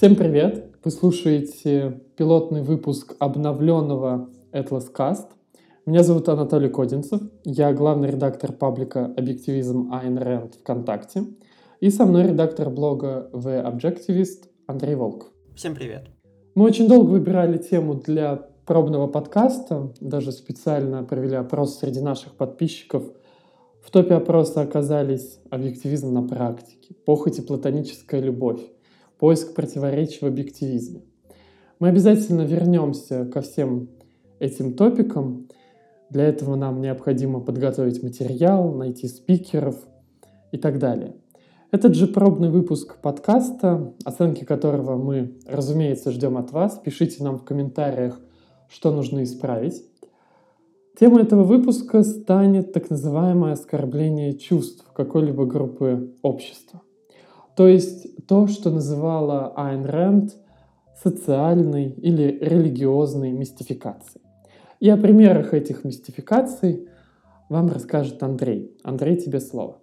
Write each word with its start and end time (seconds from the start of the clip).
Всем 0.00 0.16
привет! 0.16 0.64
Вы 0.82 0.90
слушаете 0.92 2.00
пилотный 2.16 2.62
выпуск 2.62 3.16
обновленного 3.18 4.30
Atlas 4.50 4.86
Cast. 4.96 5.26
Меня 5.84 6.02
зовут 6.02 6.26
Анатолий 6.30 6.70
Кодинцев. 6.70 7.20
Я 7.44 7.74
главный 7.74 8.10
редактор 8.10 8.50
паблика 8.50 9.12
«Объективизм 9.18 9.92
Айн 9.92 10.16
Рэнд» 10.16 10.54
ВКонтакте. 10.54 11.24
И 11.80 11.90
со 11.90 12.06
мной 12.06 12.28
редактор 12.28 12.70
блога 12.70 13.28
The 13.34 13.62
Objectivist 13.62 14.48
Андрей 14.66 14.94
Волк. 14.94 15.26
Всем 15.54 15.74
привет! 15.74 16.06
Мы 16.54 16.64
очень 16.64 16.88
долго 16.88 17.10
выбирали 17.10 17.58
тему 17.58 17.94
для 17.94 18.36
пробного 18.64 19.06
подкаста, 19.06 19.92
даже 20.00 20.32
специально 20.32 21.04
провели 21.04 21.36
опрос 21.36 21.78
среди 21.78 22.00
наших 22.00 22.36
подписчиков. 22.36 23.04
В 23.82 23.90
топе 23.90 24.14
опроса 24.14 24.62
оказались 24.62 25.40
объективизм 25.50 26.10
на 26.14 26.26
практике, 26.26 26.94
похоть 27.04 27.38
и 27.38 27.42
платоническая 27.42 28.22
любовь, 28.22 28.62
поиск 29.20 29.54
противоречий 29.54 30.20
в 30.22 30.28
объективизме. 30.28 31.02
Мы 31.78 31.88
обязательно 31.88 32.40
вернемся 32.40 33.26
ко 33.26 33.42
всем 33.42 33.90
этим 34.38 34.72
топикам. 34.72 35.46
Для 36.08 36.24
этого 36.24 36.56
нам 36.56 36.80
необходимо 36.80 37.40
подготовить 37.40 38.02
материал, 38.02 38.72
найти 38.72 39.08
спикеров 39.08 39.76
и 40.52 40.56
так 40.56 40.78
далее. 40.78 41.16
Этот 41.70 41.94
же 41.94 42.06
пробный 42.06 42.48
выпуск 42.48 42.96
подкаста, 43.02 43.92
оценки 44.04 44.44
которого 44.44 44.96
мы, 44.96 45.38
разумеется, 45.46 46.12
ждем 46.12 46.38
от 46.38 46.50
вас. 46.50 46.80
Пишите 46.82 47.22
нам 47.22 47.38
в 47.38 47.44
комментариях, 47.44 48.18
что 48.70 48.90
нужно 48.90 49.22
исправить. 49.22 49.84
Тема 50.98 51.20
этого 51.20 51.44
выпуска 51.44 52.02
станет 52.04 52.72
так 52.72 52.88
называемое 52.88 53.52
оскорбление 53.52 54.38
чувств 54.38 54.84
какой-либо 54.94 55.44
группы 55.44 56.14
общества. 56.22 56.80
То 57.60 57.68
есть 57.68 58.26
то, 58.26 58.46
что 58.46 58.70
называла 58.70 59.52
Айн 59.54 59.84
Рэнд 59.84 60.34
социальной 61.02 61.90
или 61.90 62.38
религиозной 62.40 63.32
мистификацией. 63.32 64.24
И 64.78 64.88
о 64.88 64.96
примерах 64.96 65.52
этих 65.52 65.84
мистификаций 65.84 66.88
вам 67.50 67.68
расскажет 67.68 68.22
Андрей. 68.22 68.74
Андрей, 68.82 69.18
тебе 69.18 69.40
слово. 69.40 69.76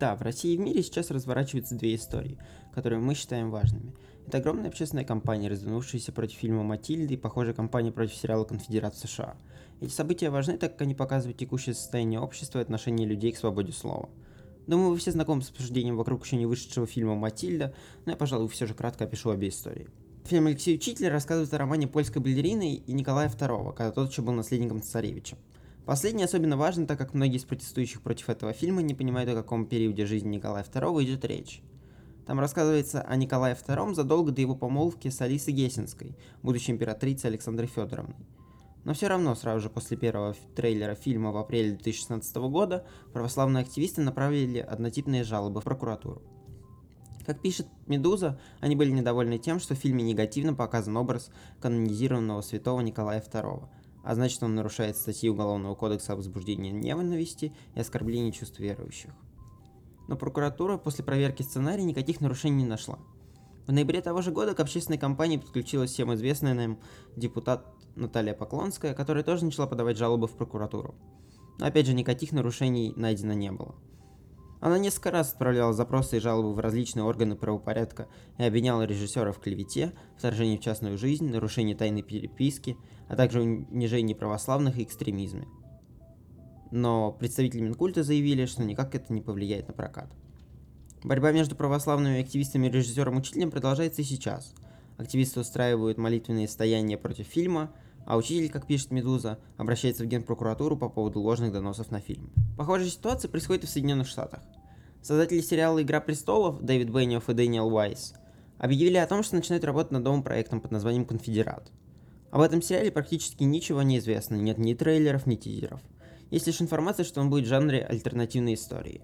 Да, 0.00 0.16
в 0.16 0.22
России 0.22 0.54
и 0.54 0.56
в 0.56 0.60
мире 0.62 0.82
сейчас 0.82 1.12
разворачиваются 1.12 1.76
две 1.76 1.94
истории, 1.94 2.40
которые 2.74 2.98
мы 2.98 3.14
считаем 3.14 3.52
важными. 3.52 3.94
Это 4.26 4.38
огромная 4.38 4.66
общественная 4.66 5.04
кампания, 5.04 5.48
развернувшаяся 5.48 6.10
против 6.10 6.38
фильма 6.38 6.64
«Матильда» 6.64 7.14
и 7.14 7.16
похожая 7.16 7.54
кампания 7.54 7.92
против 7.92 8.16
сериала 8.16 8.42
«Конфедерат 8.42 8.96
США». 8.96 9.36
Эти 9.80 9.92
события 9.92 10.28
важны, 10.28 10.58
так 10.58 10.72
как 10.72 10.82
они 10.82 10.96
показывают 10.96 11.38
текущее 11.38 11.76
состояние 11.76 12.18
общества 12.18 12.58
и 12.58 12.62
отношение 12.62 13.06
людей 13.06 13.30
к 13.30 13.36
свободе 13.36 13.70
слова. 13.70 14.08
Думаю, 14.66 14.90
вы 14.90 14.96
все 14.96 15.10
знакомы 15.10 15.42
с 15.42 15.50
обсуждением 15.50 15.96
вокруг 15.96 16.24
еще 16.24 16.36
не 16.36 16.46
вышедшего 16.46 16.86
фильма 16.86 17.14
«Матильда», 17.14 17.74
но 18.06 18.12
я, 18.12 18.16
пожалуй, 18.16 18.48
все 18.48 18.66
же 18.66 18.74
кратко 18.74 19.04
опишу 19.04 19.30
обе 19.30 19.48
истории. 19.48 19.88
Фильм 20.24 20.46
Алексея 20.46 20.76
Учителя 20.76 21.10
рассказывает 21.10 21.52
о 21.52 21.58
романе 21.58 21.86
польской 21.86 22.22
балерины 22.22 22.76
и 22.76 22.92
Николая 22.94 23.28
II, 23.28 23.74
когда 23.74 23.90
тот 23.90 24.10
еще 24.10 24.22
был 24.22 24.32
наследником 24.32 24.80
царевича. 24.80 25.36
Последний 25.84 26.24
особенно 26.24 26.56
важен, 26.56 26.86
так 26.86 26.96
как 26.96 27.12
многие 27.12 27.36
из 27.36 27.44
протестующих 27.44 28.00
против 28.00 28.30
этого 28.30 28.54
фильма 28.54 28.80
не 28.80 28.94
понимают, 28.94 29.28
о 29.28 29.34
каком 29.34 29.66
периоде 29.66 30.06
жизни 30.06 30.36
Николая 30.36 30.64
II 30.64 31.04
идет 31.04 31.26
речь. 31.26 31.60
Там 32.26 32.40
рассказывается 32.40 33.02
о 33.02 33.16
Николае 33.16 33.54
II 33.54 33.92
задолго 33.92 34.32
до 34.32 34.40
его 34.40 34.56
помолвки 34.56 35.08
с 35.08 35.20
Алисой 35.20 35.52
Гессенской, 35.52 36.16
будущей 36.42 36.72
императрицей 36.72 37.28
Александрой 37.28 37.68
Федоровной. 37.68 38.16
Но 38.84 38.92
все 38.92 39.08
равно 39.08 39.34
сразу 39.34 39.60
же 39.60 39.70
после 39.70 39.96
первого 39.96 40.34
трейлера 40.54 40.94
фильма 40.94 41.32
в 41.32 41.36
апреле 41.36 41.70
2016 41.70 42.36
года 42.36 42.86
православные 43.12 43.62
активисты 43.62 44.02
направили 44.02 44.58
однотипные 44.58 45.24
жалобы 45.24 45.60
в 45.60 45.64
прокуратуру. 45.64 46.22
Как 47.24 47.40
пишет 47.40 47.66
«Медуза», 47.86 48.38
они 48.60 48.76
были 48.76 48.90
недовольны 48.90 49.38
тем, 49.38 49.58
что 49.58 49.74
в 49.74 49.78
фильме 49.78 50.02
негативно 50.04 50.52
показан 50.52 50.96
образ 50.96 51.30
канонизированного 51.60 52.42
святого 52.42 52.80
Николая 52.80 53.20
II– 53.22 53.68
а 54.04 54.14
значит 54.14 54.42
он 54.42 54.54
нарушает 54.54 54.96
статьи 54.96 55.28
Уголовного 55.30 55.74
кодекса 55.74 56.12
о 56.12 56.16
возбуждении 56.16 56.70
ненависти 56.70 57.52
и 57.74 57.80
оскорблении 57.80 58.30
чувств 58.30 58.60
верующих. 58.60 59.10
Но 60.08 60.16
прокуратура 60.16 60.76
после 60.76 61.02
проверки 61.02 61.42
сценария 61.42 61.84
никаких 61.84 62.20
нарушений 62.20 62.62
не 62.62 62.68
нашла. 62.68 62.98
В 63.66 63.72
ноябре 63.72 64.02
того 64.02 64.20
же 64.20 64.30
года 64.30 64.54
к 64.54 64.60
общественной 64.60 64.98
кампании 64.98 65.38
подключилась 65.38 65.90
всем 65.90 66.12
известная 66.14 66.54
нам 66.54 66.78
депутат 67.16 67.66
Наталья 67.96 68.34
Поклонская, 68.34 68.94
которая 68.94 69.24
тоже 69.24 69.44
начала 69.44 69.66
подавать 69.66 69.96
жалобы 69.96 70.26
в 70.26 70.36
прокуратуру. 70.36 70.94
Но 71.58 71.66
опять 71.66 71.86
же, 71.86 71.94
никаких 71.94 72.32
нарушений 72.32 72.92
найдено 72.96 73.32
не 73.32 73.50
было. 73.52 73.74
Она 74.60 74.78
несколько 74.78 75.10
раз 75.10 75.32
отправляла 75.32 75.72
запросы 75.72 76.16
и 76.16 76.20
жалобы 76.20 76.54
в 76.54 76.58
различные 76.58 77.04
органы 77.04 77.36
правопорядка 77.36 78.08
и 78.38 78.44
обвиняла 78.44 78.82
режиссера 78.82 79.30
в 79.30 79.38
клевете, 79.38 79.92
вторжении 80.16 80.56
в 80.56 80.60
частную 80.60 80.96
жизнь, 80.96 81.28
нарушении 81.28 81.74
тайной 81.74 82.02
переписки, 82.02 82.76
а 83.08 83.16
также 83.16 83.42
унижении 83.42 84.14
православных 84.14 84.78
и 84.78 84.82
экстремизме. 84.82 85.46
Но 86.70 87.12
представители 87.12 87.60
Минкульта 87.60 88.02
заявили, 88.02 88.46
что 88.46 88.64
никак 88.64 88.94
это 88.94 89.12
не 89.12 89.20
повлияет 89.20 89.68
на 89.68 89.74
прокат. 89.74 90.10
Борьба 91.04 91.32
между 91.32 91.54
православными 91.54 92.22
активистами 92.22 92.66
и 92.66 92.70
режиссером-учителем 92.70 93.50
продолжается 93.50 94.00
и 94.00 94.04
сейчас. 94.06 94.54
Активисты 94.96 95.40
устраивают 95.40 95.98
молитвенные 95.98 96.48
стояния 96.48 96.96
против 96.96 97.26
фильма, 97.26 97.70
а 98.06 98.16
учитель, 98.16 98.50
как 98.50 98.66
пишет 98.66 98.90
Медуза, 98.90 99.38
обращается 99.58 100.04
в 100.04 100.06
генпрокуратуру 100.06 100.78
по 100.78 100.88
поводу 100.88 101.20
ложных 101.20 101.52
доносов 101.52 101.90
на 101.90 102.00
фильм. 102.00 102.32
Похожая 102.56 102.88
ситуация 102.88 103.28
происходит 103.28 103.64
и 103.64 103.66
в 103.66 103.70
Соединенных 103.70 104.08
Штатах. 104.08 104.40
Создатели 105.02 105.42
сериала 105.42 105.82
«Игра 105.82 106.00
престолов» 106.00 106.62
Дэвид 106.62 106.88
Бенниофф 106.88 107.28
и 107.28 107.34
Дэниел 107.34 107.68
Уайс 107.68 108.14
объявили 108.56 108.96
о 108.96 109.06
том, 109.06 109.22
что 109.22 109.36
начинают 109.36 109.64
работать 109.64 109.92
над 109.92 110.04
новым 110.04 110.22
проектом 110.22 110.62
под 110.62 110.70
названием 110.70 111.04
«Конфедерат». 111.04 111.70
Об 112.30 112.40
этом 112.40 112.62
сериале 112.62 112.90
практически 112.90 113.42
ничего 113.44 113.82
не 113.82 113.98
известно, 113.98 114.36
нет 114.36 114.56
ни 114.56 114.72
трейлеров, 114.72 115.26
ни 115.26 115.36
тизеров. 115.36 115.82
Есть 116.30 116.46
лишь 116.46 116.62
информация, 116.62 117.04
что 117.04 117.20
он 117.20 117.28
будет 117.28 117.44
в 117.44 117.48
жанре 117.48 117.84
альтернативной 117.84 118.54
истории. 118.54 119.02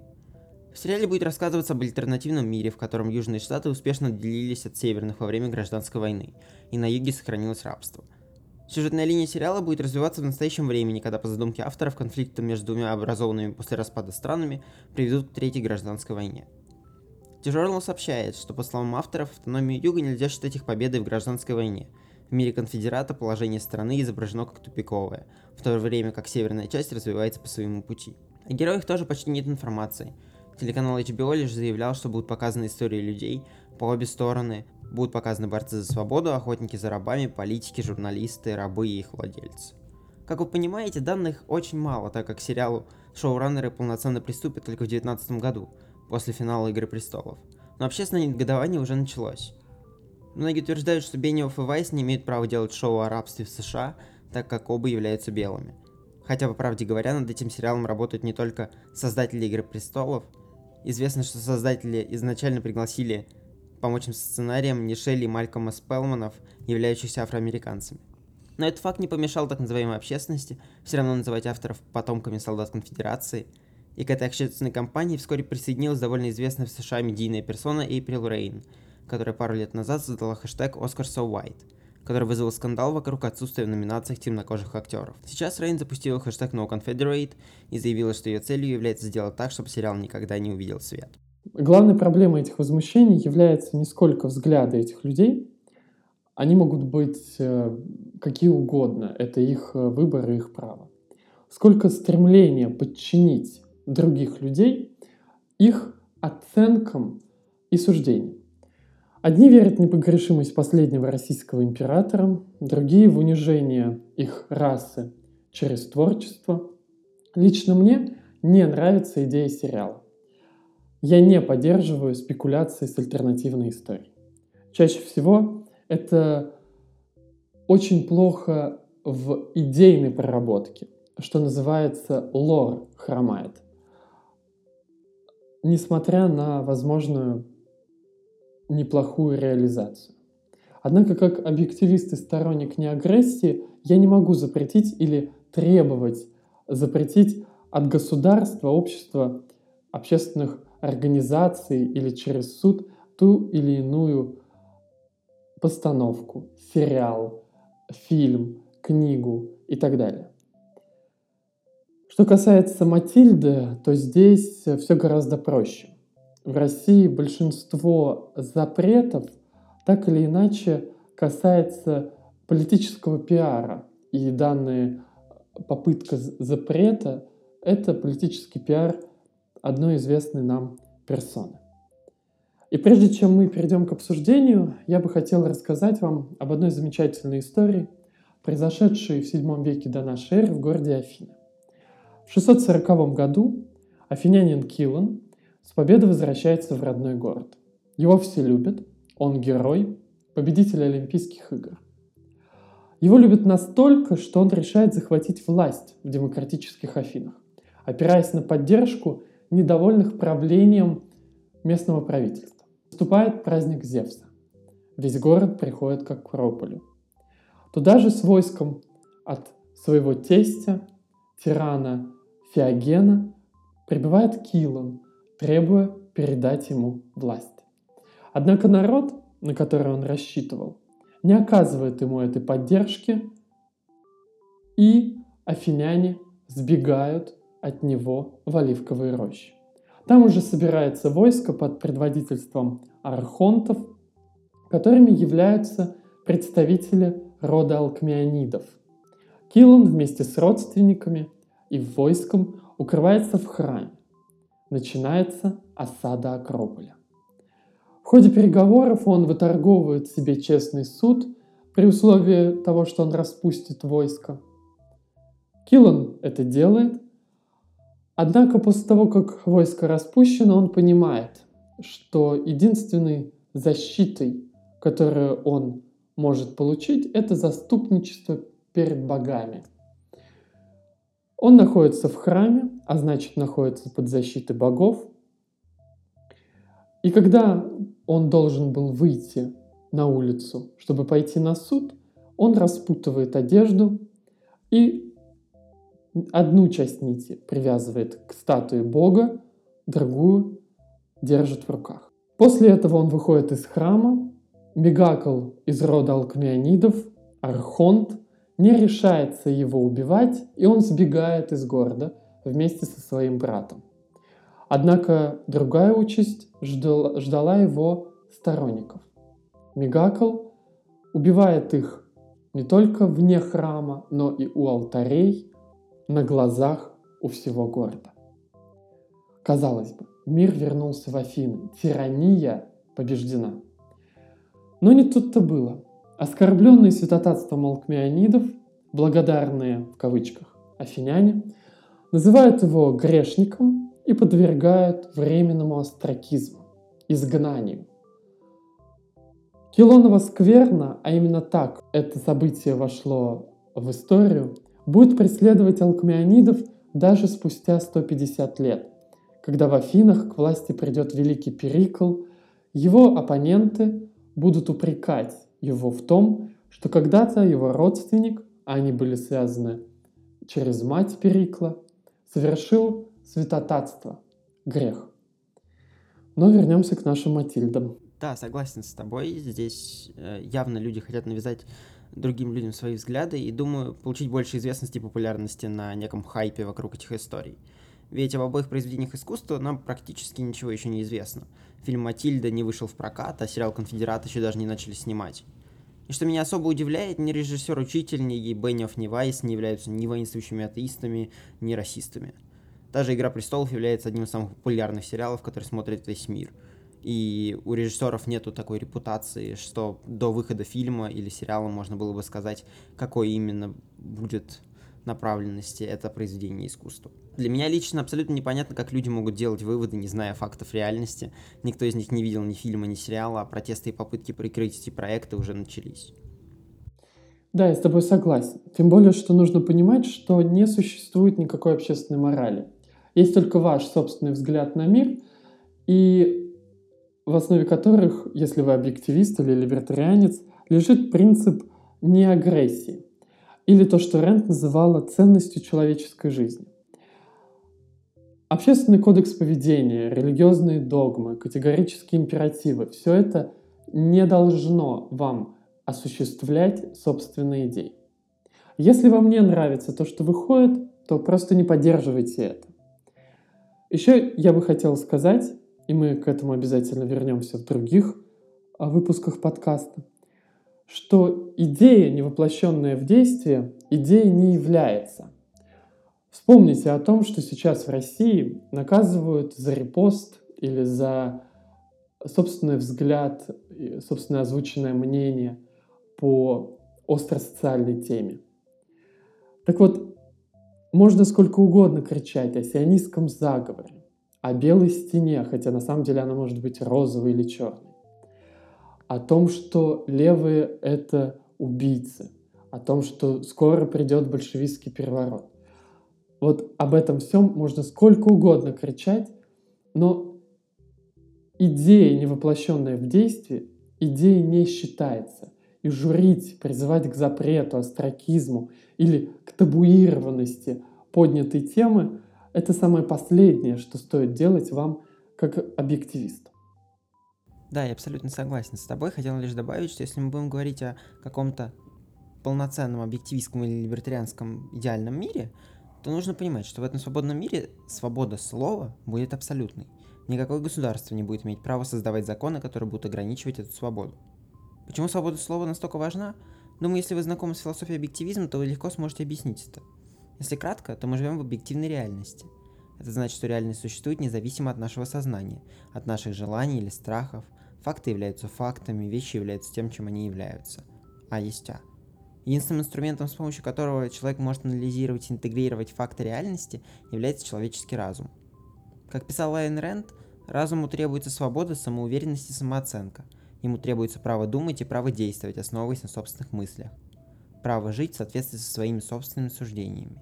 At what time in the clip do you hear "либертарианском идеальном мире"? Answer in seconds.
533.83-535.53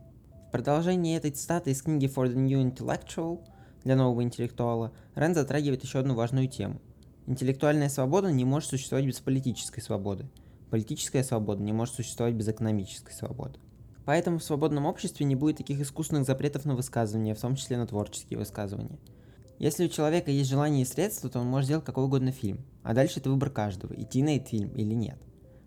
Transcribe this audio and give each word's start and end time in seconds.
В 0.49 0.51
продолжении 0.51 1.17
этой 1.17 1.31
цитаты 1.31 1.71
из 1.71 1.83
книги 1.83 2.07
For 2.07 2.27
the 2.27 2.35
New 2.35 2.61
Intellectual 2.61 3.47
для 3.85 3.95
нового 3.95 4.23
интеллектуала 4.23 4.93
Рен 5.15 5.35
затрагивает 5.35 5.85
еще 5.85 6.01
одну 6.01 6.15
важную 6.15 6.49
тему. 6.49 6.81
Интеллектуальная 7.29 7.91
свобода 7.91 8.33
не 8.33 8.47
может 8.47 8.71
существовать 8.71 9.05
без 9.05 9.21
политической 9.21 9.83
свободы. 9.83 10.25
Политическая 10.71 11.23
свобода 11.23 11.63
не 11.63 11.75
может 11.75 11.95
существовать 11.95 12.35
без 12.35 12.49
экономической 12.49 13.13
свободы. 13.13 13.59
Поэтому 14.07 14.39
в 14.39 14.45
свободном 14.45 14.87
обществе 14.87 15.27
не 15.27 15.35
будет 15.37 15.59
таких 15.59 15.79
искусственных 15.79 16.25
запретов 16.25 16.65
на 16.65 16.75
высказывания, 16.75 17.35
в 17.35 17.41
том 17.41 17.55
числе 17.55 17.77
на 17.77 17.87
творческие 17.87 18.39
высказывания. 18.39 18.99
Если 19.59 19.85
у 19.85 19.91
человека 19.91 20.31
есть 20.31 20.49
желание 20.49 20.81
и 20.81 20.87
средства, 20.87 21.29
то 21.29 21.41
он 21.41 21.49
может 21.49 21.67
сделать 21.67 21.85
какой 21.85 22.05
угодно 22.05 22.33
фильм, 22.33 22.65
а 22.83 22.95
дальше 22.95 23.21
это 23.21 23.29
выбор 23.29 23.51
каждого, 23.51 23.93
идти 23.93 24.23
на 24.23 24.37
этот 24.37 24.49
фильм 24.49 24.71
или 24.71 24.95
нет. 24.95 25.19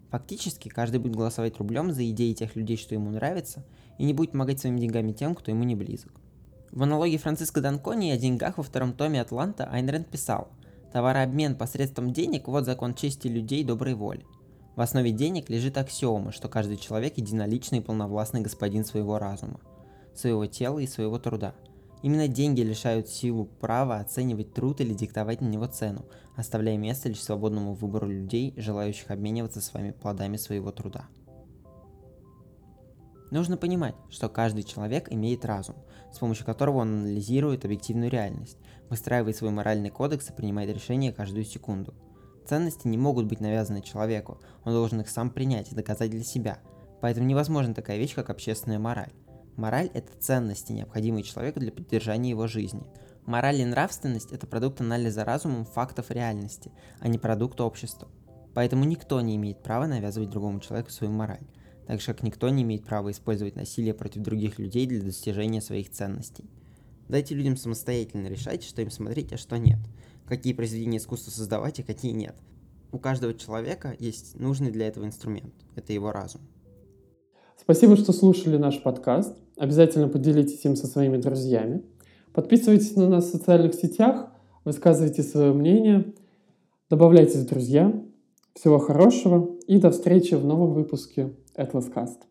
Фактически, 0.09 0.67
каждый 0.67 0.99
будет 0.99 1.15
голосовать 1.15 1.59
рублем 1.59 1.91
за 1.91 2.09
идеи 2.09 2.33
тех 2.33 2.55
людей, 2.55 2.77
что 2.77 2.95
ему 2.95 3.11
нравится, 3.11 3.63
и 3.99 4.05
не 4.05 4.15
будет 4.15 4.31
помогать 4.31 4.59
своими 4.59 4.79
деньгами 4.79 5.11
тем, 5.11 5.35
кто 5.35 5.51
ему 5.51 5.63
не 5.63 5.75
близок. 5.75 6.11
В 6.71 6.81
аналогии 6.81 7.17
Франциско 7.17 7.61
Данкони 7.61 8.09
о 8.09 8.17
деньгах 8.17 8.57
во 8.57 8.63
втором 8.63 8.93
томе 8.93 9.21
Атланта 9.21 9.65
Айн 9.65 9.87
Рэнд 9.87 10.07
писал 10.07 10.49
«Товарообмен 10.91 11.55
посредством 11.55 12.11
денег– 12.11 12.45
вот 12.47 12.65
закон 12.65 12.95
чести 12.95 13.27
людей 13.27 13.63
доброй 13.63 13.93
воли. 13.93 14.25
В 14.75 14.81
основе 14.81 15.11
денег 15.11 15.49
лежит 15.49 15.77
аксиома, 15.77 16.31
что 16.31 16.49
каждый 16.49 16.77
человек 16.77 17.17
единоличный 17.17 17.79
и 17.79 17.81
полновластный 17.81 18.41
господин 18.41 18.85
своего 18.85 19.19
разума, 19.19 19.59
своего 20.13 20.45
тела 20.45 20.79
и 20.79 20.87
своего 20.87 21.17
труда– 21.19 21.55
Именно 22.01 22.27
деньги 22.27 22.61
лишают 22.61 23.07
силу 23.07 23.45
права 23.45 23.99
оценивать 23.99 24.53
труд 24.53 24.81
или 24.81 24.93
диктовать 24.93 25.41
на 25.41 25.47
него 25.47 25.67
цену, 25.67 26.05
оставляя 26.35 26.77
место 26.77 27.09
лишь 27.09 27.21
свободному 27.21 27.73
выбору 27.73 28.07
людей, 28.07 28.53
желающих 28.57 29.11
обмениваться 29.11 29.61
с 29.61 29.73
вами 29.73 29.91
плодами 29.91 30.37
своего 30.37 30.71
труда. 30.71 31.05
Нужно 33.29 33.55
понимать, 33.55 33.95
что 34.09 34.29
каждый 34.29 34.63
человек 34.63 35.11
имеет 35.11 35.45
разум, 35.45 35.75
с 36.11 36.17
помощью 36.17 36.45
которого 36.45 36.79
он 36.79 37.01
анализирует 37.01 37.63
объективную 37.63 38.09
реальность, 38.09 38.57
выстраивает 38.91 39.35
свой 39.35 39.49
моральный 39.49 39.89
кодекс 39.89 40.29
и 40.29 40.33
принимает 40.33 40.69
решения 40.69 41.11
каждую 41.11 41.45
секунду. 41.45 41.95
Ценности 42.45 42.87
не 42.87 42.97
могут 42.97 43.25
быть 43.25 43.39
навязаны 43.39 43.81
человеку, 43.81 44.39
он 44.65 44.73
должен 44.73 45.01
их 45.01 45.09
сам 45.09 45.31
принять 45.31 45.71
и 45.71 45.75
доказать 45.75 46.11
для 46.11 46.23
себя, 46.23 46.59
поэтому 46.99 47.25
невозможна 47.25 47.73
такая 47.73 47.97
вещь, 47.97 48.13
как 48.13 48.29
общественная 48.29 48.79
мораль. 48.79 49.13
Мораль– 49.55 49.89
это 49.93 50.11
ценности, 50.19 50.73
необходимые 50.73 51.23
человеку 51.23 51.59
для 51.59 51.71
поддержания 51.71 52.31
его 52.31 52.47
жизни. 52.47 52.83
Мораль 53.25 53.61
и 53.61 53.65
нравственность– 53.65 54.31
это 54.33 54.45
продукт 54.47 54.81
анализа 54.81 55.23
разумом 55.23 55.65
фактов 55.65 56.11
реальности, 56.11 56.71
а 56.99 57.07
не 57.07 57.17
продукт 57.17 57.61
общества. 57.61 58.09
Поэтому 58.53 58.83
никто 58.83 59.21
не 59.21 59.35
имеет 59.37 59.63
права 59.63 59.87
навязывать 59.87 60.29
другому 60.29 60.59
человеку 60.59 60.89
свою 60.89 61.13
мораль, 61.13 61.47
так 61.87 62.01
же 62.01 62.07
как 62.07 62.23
никто 62.23 62.49
не 62.49 62.63
имеет 62.63 62.83
права 62.83 63.11
использовать 63.11 63.55
насилие 63.55 63.93
против 63.93 64.21
других 64.21 64.59
людей 64.59 64.85
для 64.85 65.01
достижения 65.01 65.61
своих 65.61 65.91
ценностей. 65.91 66.49
Дайте 67.11 67.35
людям 67.35 67.57
самостоятельно 67.57 68.27
решать, 68.27 68.63
что 68.63 68.81
им 68.81 68.89
смотреть, 68.89 69.33
а 69.33 69.37
что 69.37 69.57
нет. 69.57 69.79
Какие 70.25 70.53
произведения 70.53 70.95
искусства 70.95 71.29
создавать, 71.29 71.77
а 71.81 71.83
какие 71.83 72.13
нет. 72.13 72.35
У 72.93 72.99
каждого 72.99 73.33
человека 73.33 73.93
есть 73.99 74.39
нужный 74.39 74.71
для 74.71 74.87
этого 74.87 75.03
инструмент. 75.03 75.53
Это 75.75 75.91
его 75.91 76.13
разум. 76.13 76.39
Спасибо, 77.57 77.97
что 77.97 78.13
слушали 78.13 78.55
наш 78.55 78.81
подкаст. 78.81 79.35
Обязательно 79.57 80.07
поделитесь 80.07 80.63
им 80.63 80.77
со 80.77 80.87
своими 80.87 81.17
друзьями. 81.17 81.83
Подписывайтесь 82.31 82.95
на 82.95 83.09
нас 83.09 83.25
в 83.25 83.31
социальных 83.31 83.73
сетях, 83.73 84.31
высказывайте 84.63 85.21
свое 85.21 85.51
мнение, 85.51 86.13
добавляйтесь 86.89 87.41
в 87.41 87.49
друзья. 87.49 87.93
Всего 88.53 88.79
хорошего 88.79 89.57
и 89.67 89.79
до 89.79 89.91
встречи 89.91 90.35
в 90.35 90.45
новом 90.45 90.73
выпуске 90.73 91.33
Atlas 91.57 91.93
Cast. 91.93 92.30